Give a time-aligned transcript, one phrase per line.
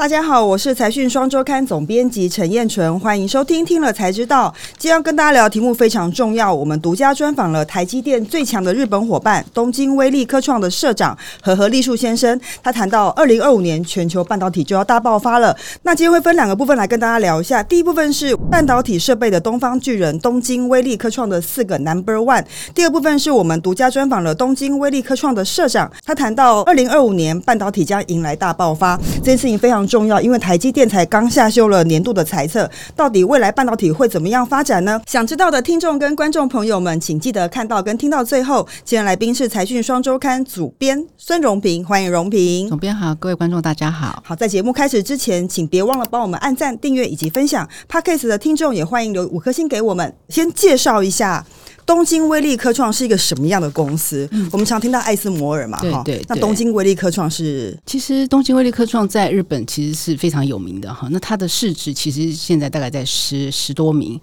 [0.00, 4.50] 大家好，我是财讯双周刊总编辑陈彦纯，欢迎收听听了才知道。
[4.78, 12.40] 今天要跟大家聊的题目非常重要，我们独家专访了台积电最强的日本伙伴东京威力科创的社长和和立树先生。
[12.62, 15.54] 他谈到二零二五年全球半导体就要大爆发了。
[15.82, 17.62] 那今天会分两个部分来跟大家聊一下。
[17.62, 22.46] 第一部分是半导体设备的东方巨人东京威力科创的四个 Number One。
[22.74, 35.02] 第二部分是我们独家专访了东京威力科创的社长，他谈到二零二五年半导体将迎来大爆发，这件事情非常重要，因为台积电才刚下修了年度的财测，到底未来半导体会怎么样发展呢？
[35.06, 38.66] 想知道的听众跟观众朋友们，请记得看到跟听到最后。
[38.84, 42.68] 今天来宾是财讯双周刊主编孙荣平，欢迎荣平。
[42.68, 44.22] 总编好，各位观众大家好。
[44.24, 47.68] 好，在节目开始之前，请别忘了帮我们按赞、订阅以及分享。
[47.90, 50.14] Podcast 的听众也欢迎留五颗星给我们。
[50.28, 51.44] 先介绍一下。
[51.90, 54.28] 东京威力科创是一个什么样的公司？
[54.30, 56.02] 嗯、我们常听到艾斯摩尔嘛，哈。
[56.04, 56.26] 对，对，对。
[56.28, 57.76] 那东京威力科创是？
[57.84, 61.08] 其实东京威力科创在日本其实是非常有名的哈。
[61.10, 64.20] 那它的市值其实现在大概在十十多名。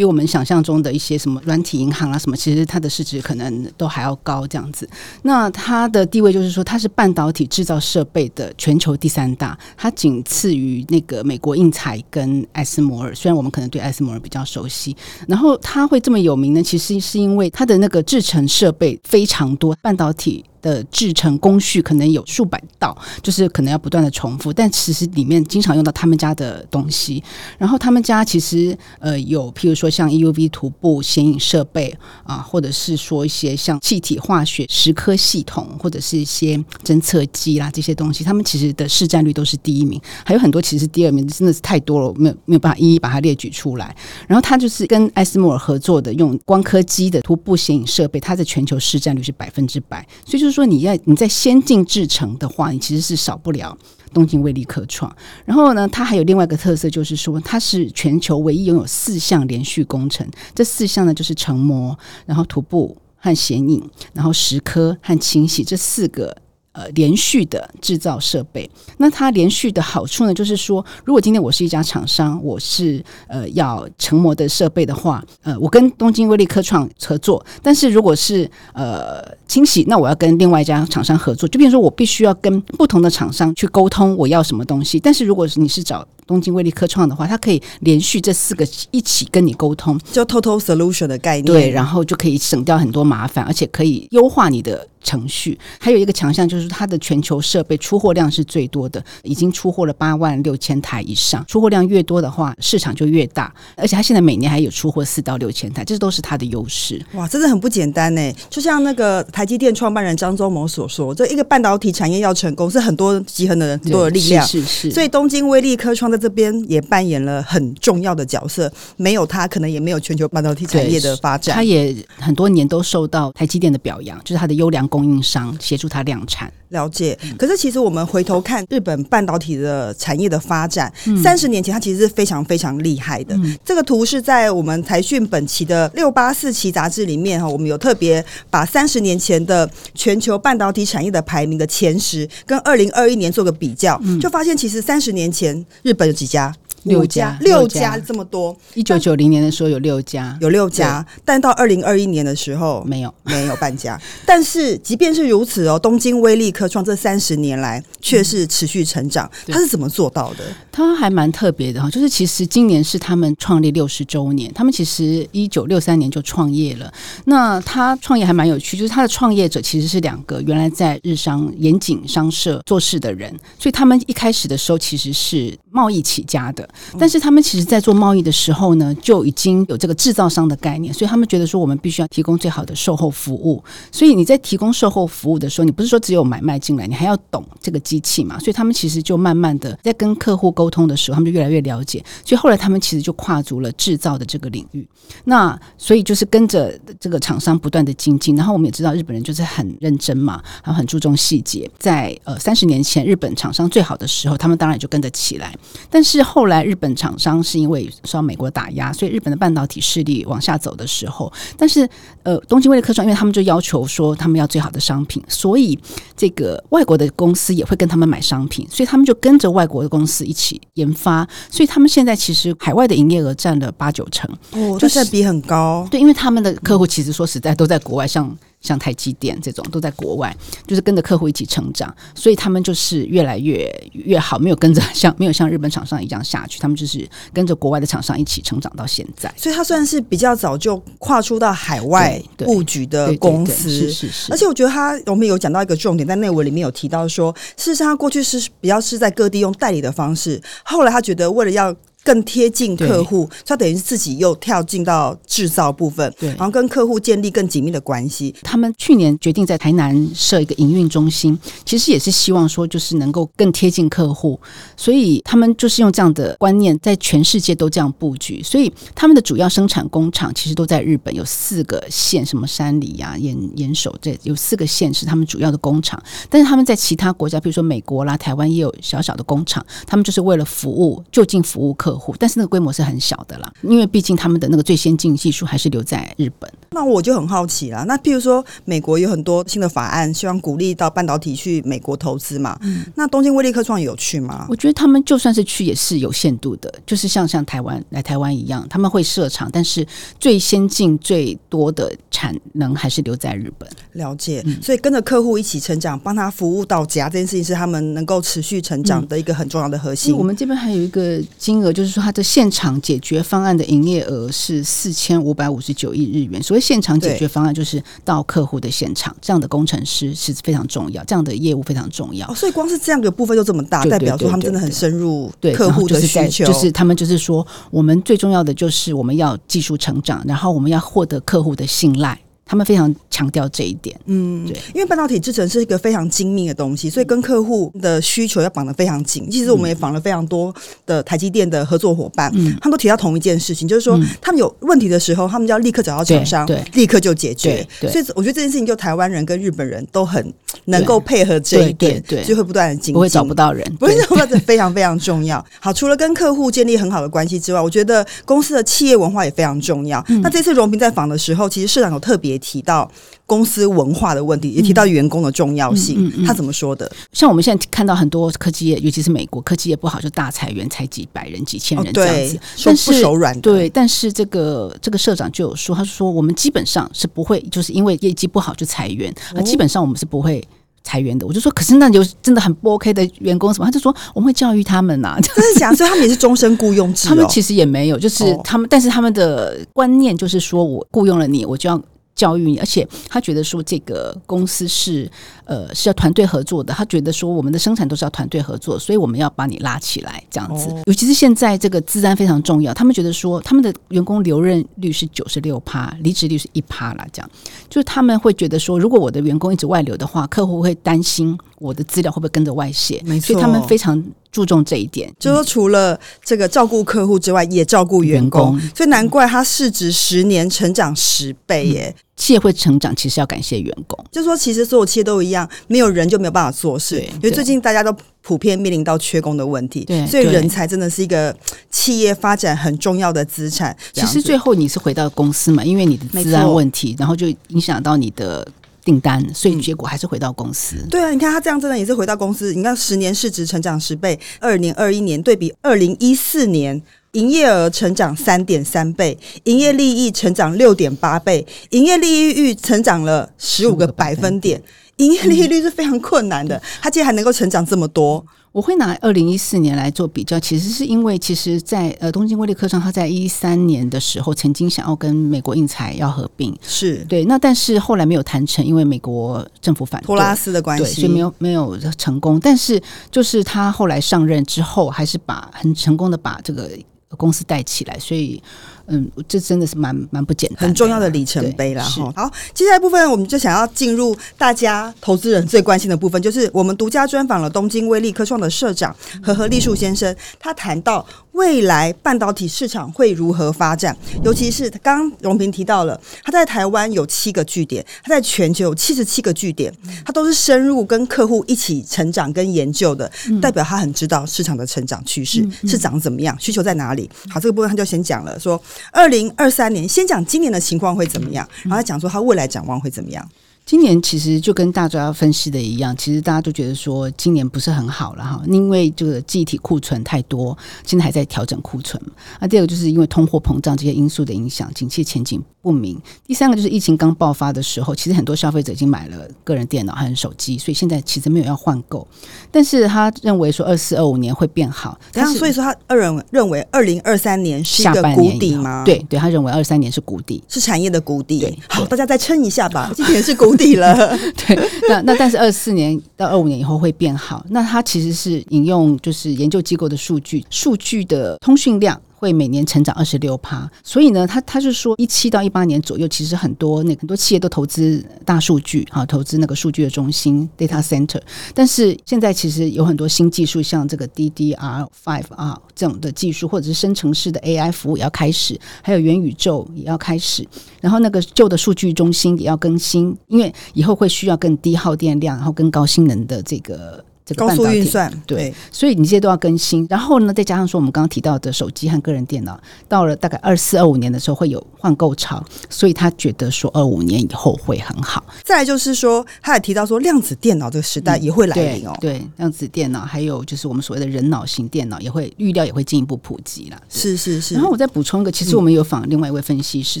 [0.00, 4.88] 比我们想象中的一些什么软体银行啊什么，其实它的市值可能都还要高这样子。
[5.20, 13.14] 那它的地位就是说，它是半导体制造设备的全球第三大，它仅次于那个美国应材跟艾斯摩尔。
[13.14, 14.96] 虽然我们可能对艾斯摩尔比较熟悉，
[15.28, 20.42] 然后它会这么有名呢，其实是因为它的那个制成设备非常多，半导体。
[20.62, 27.22] 的制程工序可能有数百道，就是可能要不断的重复，但其实里面经常用到他们家的东西。
[27.58, 43.96] 然后他们家其实呃有，譬如说像 EUV 涂布显影设备啊，或者是说一些像气体化学蚀刻系统，或者是一些侦测机啦这些东西，他们其实的市占率都是第一名，还有很多其实第二名，真的是太多了，没有没有办法一一把它列举出来。
[44.28, 50.49] 然后他就是跟艾斯摩尔合作的，用光刻机的涂布显影设备，它的全球市占率是百分之百，所以就。
[50.50, 53.78] 就是说，你要你在先进制程的话，你其实是少不了
[54.12, 55.14] 东京威力科创。
[55.44, 60.28] 然后呢，它还有另外一个特色，就是说它是全球唯一拥有四项连续工程。
[60.52, 66.36] 这四项呢，就是成膜、然后涂布和显影、然后蚀刻和清洗这四个。
[66.72, 94.86] 呃，连续的制造设备，那它连续的好处呢，就是说，如果今天我是一家厂商，我是呃要成膜的设备的话，呃，我跟东京威力科创合作，但是如果是呃清洗，那我要跟另外一家厂商合作，就比如说我必须要跟不同的厂商去沟通我要什么东西，但是如果你是找东京威力科创的话，它可以连续这四个一起跟你沟通，就 total solution 的概念，对，然后就可以省掉很多麻烦，而且可以优化你的。
[95.02, 101.42] 程序还有一个强项就是它的全球设备出货量是最多的，已经出货了八万六千台以上。
[101.48, 107.02] 出货量越多的话，市场就越大，而且它现在每年还有出货四到六千台，这都是它的优势。
[107.14, 108.32] 哇，真的很不简单呢！
[108.50, 114.46] 就像那个台积电创办人张忠谋所说，这一个半导体产业要成功，是很多集合的人很多的力量。
[114.46, 114.90] 是是是。
[114.90, 121.54] 所以东京威力科创在这边也扮演了很重要的角色，没有它，可能也没有全球半导体产业的发展。
[121.54, 124.86] 它也很多年都受到台积电的表扬，就是它的优良。
[124.90, 127.16] 供应商协助他量产，了解。
[127.38, 130.92] 可是其实我们回头看日本半导体的产业的发展，
[131.22, 133.36] 三十年前它其实是非常非常厉害的。
[133.36, 146.52] 嗯、这个图是在我们财讯本期的六八四期杂志里面哈，我们有特别把三十年前的全球半导体产业的排名的前十跟二零二一年做个比较，就发现其实三十年前日本有几家？
[146.84, 148.56] 六家，六家这么多。
[148.72, 154.00] 一九九零年的时候有六家，有六家，但到二零二一年的时候没有，没有半家。
[154.24, 160.44] 但是即便是如此哦，东京威力科创这三十年来却是持续成长，它是怎么做到的？
[160.72, 166.90] 它还蛮特别的哈，就是其实今年是他们创立六十周年，他们其实一九六三年就创业了。
[167.26, 176.68] 那他创业还蛮有趣，就是他的创业者其实是两个原来在日商严谨商社做事的人，所以他们一开始的时候其实是贸易起家的。
[176.98, 183.62] 但是他们其实，在做贸易的时候呢，就已经有这个制造商的概念，所以他们觉得说，我们必须要提供最好的售后服务。
[183.90, 188.38] 所以你在提供售后服务的时候，你不是说只有买卖进来，你还要懂这个机器嘛？
[188.38, 192.04] 所以他们其实就慢慢的在跟客户沟通的时候，他们就越来越了解。
[192.24, 194.86] 所以后来他们其实就跨足了制造的这个领域。
[195.24, 198.34] 那所以就是跟着这个厂商不断的精进。
[198.36, 201.70] 然后我们也知道日本人就是很认真嘛，然后很注重细节。
[201.78, 205.54] 在呃三十年前，日本厂商最好的时候，他们当然也就跟着起来。
[205.90, 206.60] 但是后来。
[206.70, 211.88] 日本厂商是因为受到美国打压，所以日本的半导体势力往下走的时候，但是
[212.22, 215.76] 呃，东京威力科创，因为他们就要求说他们要最好的商品，所以
[216.14, 228.36] 这个外国的公司也会跟他们买商品，所以他们就跟着外国的公司一起研发，所以他们现在其实海外的营业额占了八九成，哦，就是比很高，对，因为他们的客户其实说实在都在国外，像。
[228.60, 230.34] 像台积电这种都在国外，
[230.66, 239.32] 就是跟着客户一起成长，所以他们就是越来越越好，没有跟着像没有像日本厂商一样下去，他们就是跟着国外的厂商一起成长到现在。
[239.36, 244.32] 所以他算是比较早就跨出到海外布局的公司，是是是。
[244.32, 258.34] 而且我觉得他我们有讲到一个重点，在内文里面有提到说，事实上他过去是比较是在各地用代理的方式，后来他觉得为了要更贴近客户，他等于是自己又跳进到制造部分，对，然后跟客户建立更紧密的关系。
[258.42, 264.40] 他们去年决定在台南设一个营运中心，其实也是希望说，就是能够更贴近客户。
[264.76, 268.42] 所以他们就是用这样的观念，在全世界都这样布局。
[268.42, 276.02] 所以他们的主要生产工厂其实都在日本，有四个县，什么山梨呀、啊、岩岩手这有四个县是他们主要的工厂。
[276.28, 282.14] 但是他们在其他国家，比如说美国啦、台湾也有小小的工厂，他们就是为了服务，就近服务客户。
[282.18, 286.50] 但是那个规模是很小的啦，因为毕竟他们的那个最先进技术还是留在日本。
[286.72, 292.58] 那我就很好奇啦，那譬如说美国有很多新的法案，希望鼓励到半导体去美国投资嘛。
[292.62, 294.46] 嗯，那东京威力科创有去吗？
[294.48, 299.86] 我觉得他们就算是去也是有限度的，就是像像台湾来台湾一样，他们会设厂，但是
[300.18, 303.68] 最先进最多的产能还是留在日本。
[303.92, 310.14] 了解，嗯，所以跟着客户一起成长，帮他服务到家这件事情是他们能够持续成长的一个很重要的核心。
[310.14, 311.20] 嗯，我们这边还有一个。
[311.38, 316.42] 金额就是说，它的现场解决方案的营业额是四千五百五十九亿日元。
[316.42, 322.26] 所谓现场解决方案，就是到客户的现场，这样的工程师是非常重要，这样的业务非常重要。
[322.28, 326.44] 哦，所以光是这样的部分就这么大，代表说他们真的很深入客户的需求。
[326.44, 332.18] 就是他们就是说，我们最重要的就是我们要技术成长，然后我们要获得客户的信赖。
[332.50, 339.30] 他们非常强调这一点，嗯，对，因为半导体制成是一个非常精密的东西，所以跟客户的需求要绑得非常紧。
[339.30, 340.52] 其实我们也访了非常多
[340.84, 347.64] 的台积电的合作伙伴，嗯，他们都提到同一件事情，就是说他们有问题的时候，他们就要立刻找到厂商，对，立刻就解决。
[347.82, 355.44] 所以我觉得这件事情，就台湾人跟日本人都很能够配合这一点，对，就会不断的精进，不会找不到人，不会找不到人，非常非常重要。
[355.60, 360.04] 好，除了跟客户建立很好的关系之外，我觉得公司的企业文化也非常重要。
[360.20, 362.90] 那这次荣平在访的时候，其实社长有特别提到。
[363.26, 366.12] 公司文化的问题，也提到员工的重要性。
[366.26, 366.90] 他怎么说的？
[367.12, 372.36] 像我们现在看到很多科技业，尤其是美国科技业不好，就大裁员，才几百人、几千人这样子。
[372.36, 373.40] 哦、但是不手软。
[373.40, 379.14] 对，但是这个这个社长就有说，他说我们基本上是不会，就是因为业绩不好就裁员。
[379.36, 380.42] 哦、基本上我们是不会
[380.82, 381.24] 裁员的。
[381.24, 383.64] 我就说，可是那就真的很不 OK 的员工什么？
[383.64, 385.20] 他就说我们会教育他们呐、啊。
[385.20, 387.10] 真的假以他们也是终身雇佣制、哦。
[387.14, 391.80] 他们其实也没有，就是他们，哦、但是他们的观念就是说我雇佣了你，我就要。
[392.14, 395.10] 教育你，而且他觉得说这个公司是
[395.44, 396.74] 呃是要团队合作的。
[396.74, 400.68] 他觉得说我们的生产都是要团队合作，所以我们要把你拉起来这样子。
[400.68, 407.06] 哦、尤其是现在这个治安非常重要，他们觉得说他们的员工留任率是九十六趴，离职率是一趴啦。
[407.12, 407.30] 这样
[407.68, 414.02] 就是他们会觉得说，如果我的员工一直外流的话，客户会担心我的资料会不会跟着外泄，所以他们非常。
[414.32, 421.94] 注重这一点，就说除了这个照顾客户之外，也照顾员工，员工，所以难怪他市值十年成长十倍耶。
[421.96, 423.98] 嗯、企业会成长，其实要感谢员工。
[424.12, 427.00] 就说其实所有企业都一样，没有人就没有办法做事。
[427.00, 427.92] 因为最近大家都
[428.22, 431.34] 普遍面临到缺工的问题，对，所以人才真的是一个
[431.70, 433.76] 企业发展很重要的资产。
[433.92, 438.46] 其实最后你是回到公司嘛，因为你的资安问题，然后就影响到你的。
[438.84, 440.76] 订单，所以结果还是回到公司。
[440.76, 440.88] 嗯。
[440.88, 442.52] 对啊，你看他这样真的也是回到公司。
[442.54, 446.80] 你看十年市值成长十倍，二零二一年对比二零一四年，
[447.12, 454.62] 营业额成长三点三倍，营业利益成长六点八倍，营业利益率成长了十五个百分点。
[454.96, 458.24] 营业利益率是非常困难的，他竟然还能够成长这么多。
[458.52, 472.40] 我会拿二零一四年来做比较，其实是因为，其实在呃东京威力科创，他在一三年的时候曾经想要跟美国印材要合并，是对，那但是后来没有谈成，因为美国政府反对，托拉斯的关系，对，所以没有没有成功。
[472.40, 476.68] 但是就是他后来上任之后，还是把很成功的把这个
[477.16, 478.42] 公司带起来，所以。
[478.90, 482.12] 嗯，这真的是蛮蛮不简单，很重要的里程碑啦哈。
[482.16, 491.06] 好，接下来部分我们就想要进入大家投资人最关心的部分，就是我们独家专访了东京威力科创的社长和和立树先生，他谈到
[491.40, 499.72] 未来半导体市场会如何发展，尤其是刚刚荣平提到了他在台湾有七个据点，他在全球有七十七个据点，
[500.04, 507.08] 他都是深入跟客户一起成长跟研究的，代表他很知道市场的成长趋势是长怎么样，需求在哪里。
[507.30, 508.60] 好，这个部分他就先讲了说。
[508.92, 513.26] 二零二三年，先讲今年的情况会怎么样，然后讲说他未来展望会怎么样。
[513.70, 522.02] 今年其实就跟大家分析的一样，其实大家都觉得说今年不是很好了哈，因为这个记忆体库存太多，现在还在调整库存。
[522.40, 525.96] 那第二个就是因为通货膨胀这些因素的影响，景气前景不明。
[526.26, 532.04] 第三个就是疫情刚爆发的时候，其实很多消费者已经买了个人电脑和手机，所以现在其实没有要换购。
[532.50, 538.82] 但是他认为说二四二五年会变好，但是所以说他二人认为二零二三年是一个谷底吗？
[538.84, 541.38] 对对，他认为二三年是谷底，是产业的谷底。
[541.38, 544.18] 对，好，大家再撑一下吧，今年是谷底底了。
[544.34, 547.44] 对，那那但是二四年到二五年以后会变好。
[547.50, 552.00] 那它其实是引用就是研究机构的数据，数据的通讯量。
[552.20, 561.18] 会每年成长二十六趴，所以呢，他他是说一七到一八年左右，其实很多那很多企业都投资大数据啊，投资那个数据的中心 data center。
[561.54, 570.46] 但是现在其实有很多新技术，像这个 DDR five 啊这种的技术，或者是生成式的 AI 服务也要开始，还有元宇宙也要开始，
[570.82, 577.02] 然后那个旧的数据中心也要更新，因为以后会需要更低耗电量，然后更高性能的这个。
[577.34, 579.86] 高速运算对，对，所以你这些都要更新。
[579.88, 588.24] 然后呢，再加上说我们刚刚提到的手机和个人电脑，到了大概二四二五年的时候会有换购潮，所以他觉得说二五年以后会很好。
[588.42, 591.92] 再来就是说，他也提到说量子电脑这个时代也会来临哦。
[591.94, 596.80] 嗯、对，对，量子电脑还有就是我们所谓的人脑型电脑也会预料也会进一步普及了。
[596.88, 597.54] 是是是。
[597.54, 600.00] 然后我再补充一个，其实我们有访另外一位分析师，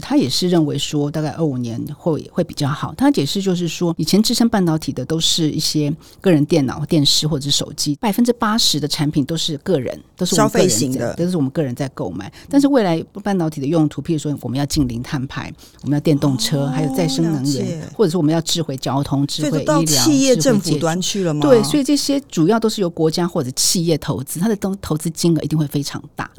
[0.00, 2.94] 嗯、他也是认为说大概二五年会会比较好。
[2.96, 7.96] 他解释就是说，以前支撑半导体的都是一些个人电脑、电视或者是手机。
[7.96, 12.32] 百分之八十的产品都是个人，都是消费型的，都是我们个人在购买。
[12.48, 21.40] 但是未来半导体的用途，譬如说我们要净零碳排，我们要电动车，哦、还有再生能源，或者是我们要智慧交通、智慧医疗、到企业政府端去了吗？
[21.40, 26.30] 对，所以这些主要都是由国家或者企业投资，它的东投资金额一定会非常大。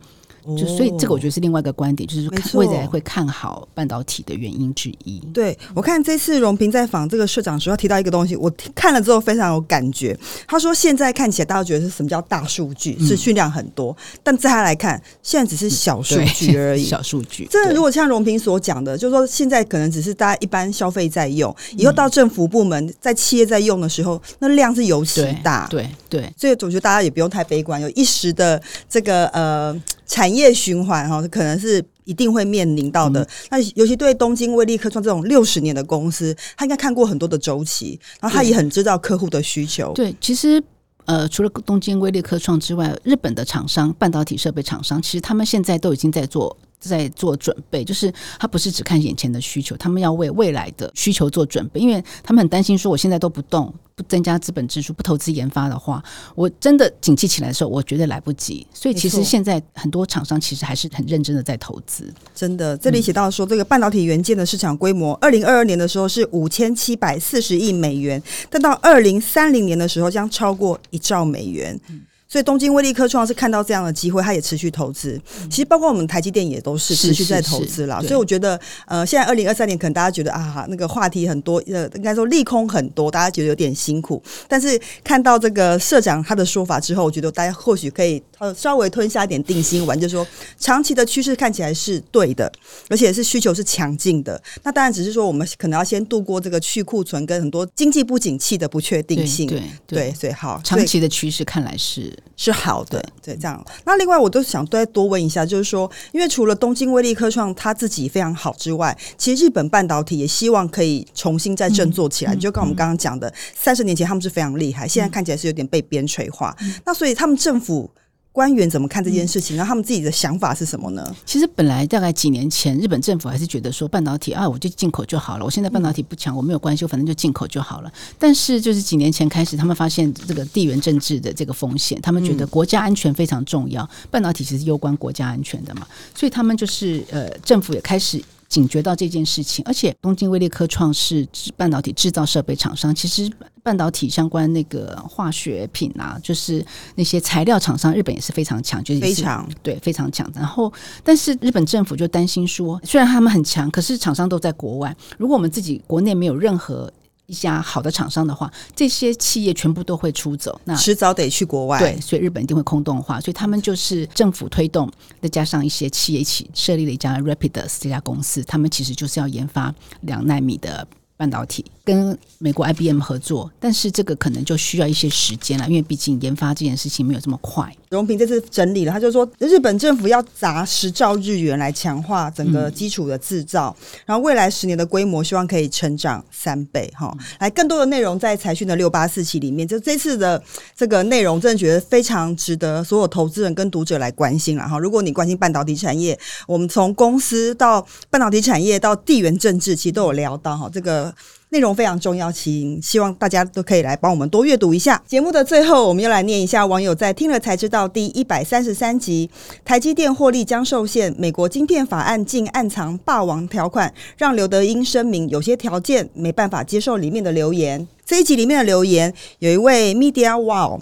[0.57, 5.19] 就所以这个我觉得是另外一个观点，就是看未来会看好半导体的原因之一。
[5.33, 10.17] 对，我看这次荣平在访这个社长时候提到一个东西，我看了之后非常有感觉。
[10.47, 16.83] 他说现在看起来大家觉得是什么叫大数据，是训量很多，但在他来看，现在只是小数据而已。
[16.83, 25.67] 小数据，真的如果像荣平所讲的，就是说现在可能只是大家一般消费在用，以后到政府部门在企业在用的时候，那量是尤其大。
[25.67, 29.81] 对对，所以我觉得大家也不用太悲观，有一时的这个呃。
[30.11, 33.25] 产业循环哈，可能是一定会面临到的。
[33.49, 39.93] 那尤其对东京威力科创这种六十年的公司，他应该看过很多的周期，然后他也很知道客户的需求。
[39.93, 40.61] 对，其实
[41.05, 46.57] 呃，除了东京威力科创之外，日本的厂商、半导体设备厂商，其实他们现在都已经在做。
[46.89, 56.03] 在做准备，就是他不是只看眼前的需求，他们要为未来的需求做准备，因为他们很担心说，我现在都不动，不增加资本支出，不投资研发的话，
[56.35, 58.65] 我真的景气起来的时候，我觉得来不及。
[58.73, 62.11] 所以其实现在很多厂商其实还是很认真的在投资。
[62.33, 71.79] 真的，这里写到说，这个半导体元件的市场规模，二零二二年的时候是五千七百四十亿美元，但到二零三零年的时候将超过一兆美元。
[71.89, 75.19] 嗯所以东京威力科创是看到这样的机会，他也持续投资。
[75.49, 78.01] 其实包括我们台积电也都是持续在投资了。
[78.03, 78.57] 所以我觉得，
[78.87, 84.23] 呃，现在二零二三年可能大家觉得啊，那个话题很多，呃，应该说利空很多，大家觉得有点辛苦。
[84.47, 90.25] 但是看到这个社长他的说法之后，我觉得大家或许可以呃稍微吞下一点定心丸，就是说
[90.57, 92.49] 长期的趋势看起来是对的，
[92.87, 94.41] 而且是需求是强劲的。
[94.63, 99.47] 那当然只是说我们可能要先度过这个去库存跟很多经济不景气的不确定性。
[99.47, 102.17] 对对，对，所以好，长期的趋势看来是。
[102.35, 103.63] 是好的，对，这样。
[103.85, 112.33] 那另外，我都想再多问一下，就是说，因为除了东京威力科创他自己非常好之外，其实日本半导体也希望可以重新再振作起来。
[112.33, 116.55] 嗯、就跟我们刚刚讲的，三十年前他们是非常厉害，现在看起来是有点被边陲化。
[116.61, 117.89] 嗯、那所以他们政府。
[118.33, 119.57] 官员怎么看这件事情？
[119.57, 121.15] 然后他们自己的想法是什么呢？
[121.25, 125.43] 其实本来大概几年前，日本政府还是觉得说半导体啊，我就进口就好了。
[125.43, 127.91] 我现在半导体不强，我没有关系，我反正就进口就好了。
[128.17, 133.87] 但是就是几年前开始，他们发现这个地缘政治的这个风险，他们觉得国家安全非常重要。
[134.09, 135.85] 半导体其实攸关国家安全的嘛，
[136.15, 138.23] 所以他们就是呃，政府也开始。
[138.51, 143.31] 警觉到这件事情，而且东京威力科创是半导体制造设备厂商，其实
[143.63, 146.63] 半导体相关那个化学品啊，就是
[146.95, 150.29] 那些材料厂商，日本也是非常强，就是非常对非常强。
[150.35, 156.91] 然后，但是日本政府就担心说，虽然他们很强，可是厂商都在国外，如果我们自己国内没有任何。
[157.31, 161.79] 一家好的厂商的话，这些企业全部都会出走，那迟早得去国外。
[161.79, 170.85] 对，所以日本一定会空洞化，所以他们就是政府推动，再加上一些企业一起设立了一家 Rapidus 这家公司，他们其实就是要研发两纳米的。
[171.21, 177.71] 半导体跟美国 IBM 合作，但是这个可能就需要一些时间了，因为毕竟研发这件事情没有这么快。
[177.89, 187.15] 荣平这次整理了，他就说日本政府要砸十兆日元来强化整个基础的制造，嗯、然后未来十年的规模希望可以成长三倍哈。
[187.39, 190.41] 来，更多的内容在财讯的六八四期里面，就这次的
[190.75, 194.79] 这个内容，真的觉得非常值得所有投资人跟读者来关心了哈。
[194.79, 201.10] 如果你关心半导体产业，我们从公司到半导体产业到地缘政治，其实都有聊到哈这个。
[201.49, 205.03] 内容非常重要，请希望大家都可以来帮我们多阅读一下。
[205.05, 209.29] 节目的最后，我们又来念一下网友在听了才知道第一百三十三集：
[209.65, 216.91] 台积电获利将受限，美国晶片法案竟暗藏霸王条款，让刘德英声明有些条件没办法接受。
[217.01, 220.81] 里面的留言，这一集里面的留言，有一位 Media Wow。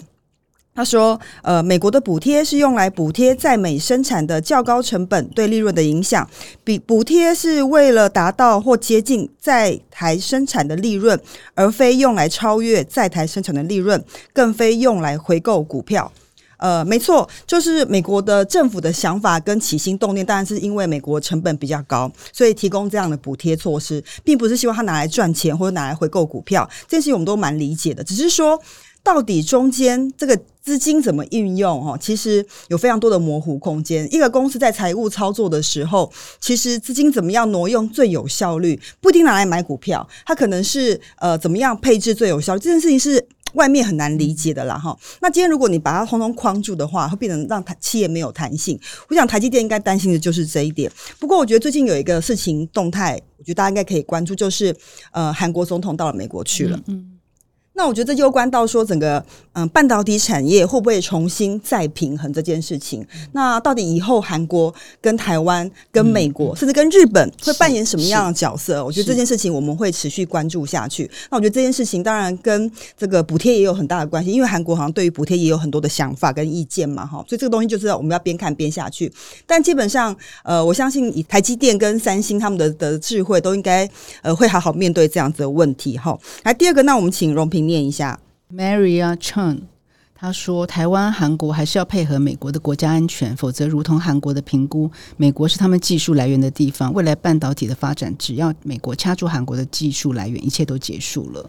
[0.80, 6.26] 他说：“呃，美国的补贴是用来补贴在美生产的较高成本对利润的影响，
[6.64, 11.20] 比补贴是为了达到或接近在台生产的利润，
[11.54, 16.10] 而非用来超越在台生产的利润，更非用来回购股票。
[16.56, 26.66] 呃，没错，就是美国的政府的想法跟起心动念，当然是因为美国成本比较高，所以提供这样的补贴措施，并不是希望他拿来赚钱或者拿来回购股票。
[26.88, 28.58] 这件事情我们都蛮理解的，只是说。”
[29.02, 31.82] 到底中间这个资金怎么运用？
[31.82, 34.06] 哈，其实有非常多的模糊空间。
[34.14, 42.60] 一个公司在财务操作的时候，其实资金怎么样挪用最有效率，不一定拿来买股票，它可能是呃怎么样配置最有效率。
[42.60, 44.96] 这件事情是外面很难理解的啦，哈。
[45.20, 48.78] 那今天如果你把它通通框住的话，会变成让台企业没有弹性。
[49.08, 50.90] 我想台积电应该担心的就是这一点。
[51.18, 54.76] 不过我觉得最近有一个事情动态，我觉得大家应该可以关注，就是
[55.12, 56.76] 呃韩国总统到了美国去了。
[56.86, 56.94] 嗯。
[56.96, 57.19] 嗯
[57.72, 59.24] 那我觉得这攸关到说整个
[59.54, 63.06] 嗯半导体产业会不会重新再平衡这件事情。
[63.32, 68.84] 那到底以后韩国跟台湾跟美国、嗯、甚至跟日本会扮演什么样的角色？
[68.84, 71.10] 我觉得这件事情我们会持续关注下去。
[71.30, 77.24] 那我觉得这件事情当然跟这个补贴也有很大的关系，因为韩国好像对于补贴也有很多的想法跟意见嘛，哈。
[77.26, 79.10] 所以这个东西就是我们要边看边下去。
[79.46, 83.88] 但基本上呃，我相信以台积电跟三星他们的的智慧都应该
[84.20, 85.96] 呃会好好面对这样子的问题。
[85.96, 87.69] 哈，来第二个，那我们请荣平。
[87.70, 88.18] 念一下
[88.52, 89.60] ，Maria Chen，
[90.14, 101.48] 他说：“台湾、韩国还是要配合美国的国家安全，否则如同韩国的评估，美国是他们技术来源的地方，未来半导体的发展，只要美国掐住韩国的技术来源，一切都结束了。”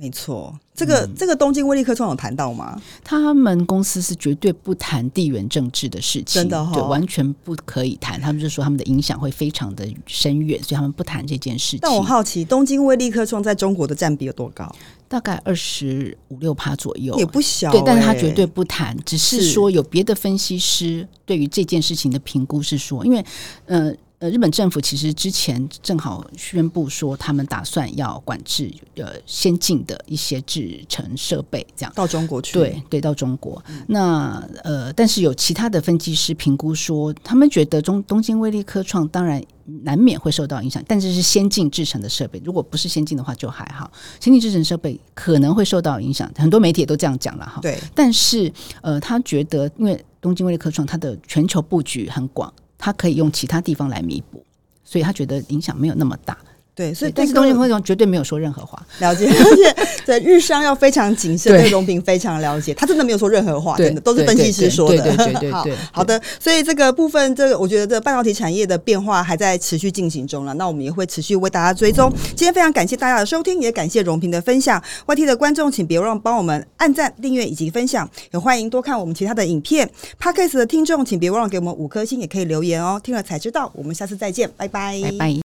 [0.00, 0.56] 没错。
[0.76, 2.80] 这个这个东京威力科创有谈到吗？
[3.02, 8.20] 他们公司是绝对不谈地缘政治的事情，真的哈、哦，对，完全不可以谈。
[8.20, 11.80] 他们就说他们的影响会非常的深远，所以他们不谈这件事情。
[11.82, 14.72] 但我好奇，东京威力科创在中国的占比有多高？
[15.08, 17.72] 大概二十五六趴左右，也不小、欸。
[17.72, 23.24] 对，但是他绝对不谈，只是说有别的分析师对于这件事情的评估是说，因为
[23.66, 23.92] 呃。
[24.20, 32.54] 呃，日本政府其实之前正好宣布说，他们打算要管制呃先进的一些制成设备，这样到中国去。
[32.54, 33.62] 对对，到中国。
[33.68, 39.40] 嗯、那呃，但是有其他的分析师评估说，他们觉得中东京威力科创当然
[39.84, 43.88] 难免会受到影响，但是是先进制成的设备，如果不是先进的话就还好。
[44.18, 47.60] 先进制成设备可能会受到影响，很多媒体也都这样讲了哈。
[47.62, 47.78] 对。
[47.94, 48.52] 但是
[48.82, 52.52] 呃，他觉得因为东京威力科创它的全球布局很广。
[52.78, 54.42] 他可以用其他地方来弥补，
[54.84, 56.38] 所以他觉得影响没有那么大。
[56.78, 58.80] 对，所以但是东京威力绝对没有说任何话。
[59.00, 65.02] 了解，而且对日商要非常谨慎，对荣平非常了解，他真的没有说任何话，真的都是分析师说的。
[65.02, 70.54] 对对 对对，好好的，所以这个部分，这个我觉得这半导体产业的变化还在持续进行中了。
[70.54, 72.08] 那我们也会持续为大家追踪。
[72.36, 74.80] 今天非常感谢大家的收听，也感谢荣平的分享。
[75.06, 79.90] YT 的观众，请别忘帮我们按赞、订阅以及分享，也欢迎多看我们其他的影片。
[80.20, 83.00] Podcast 的听众，请别忘了给我们五颗星，也可以留言哦。
[83.02, 85.34] 听了才知道，我们下次再见，拜拜，拜拜。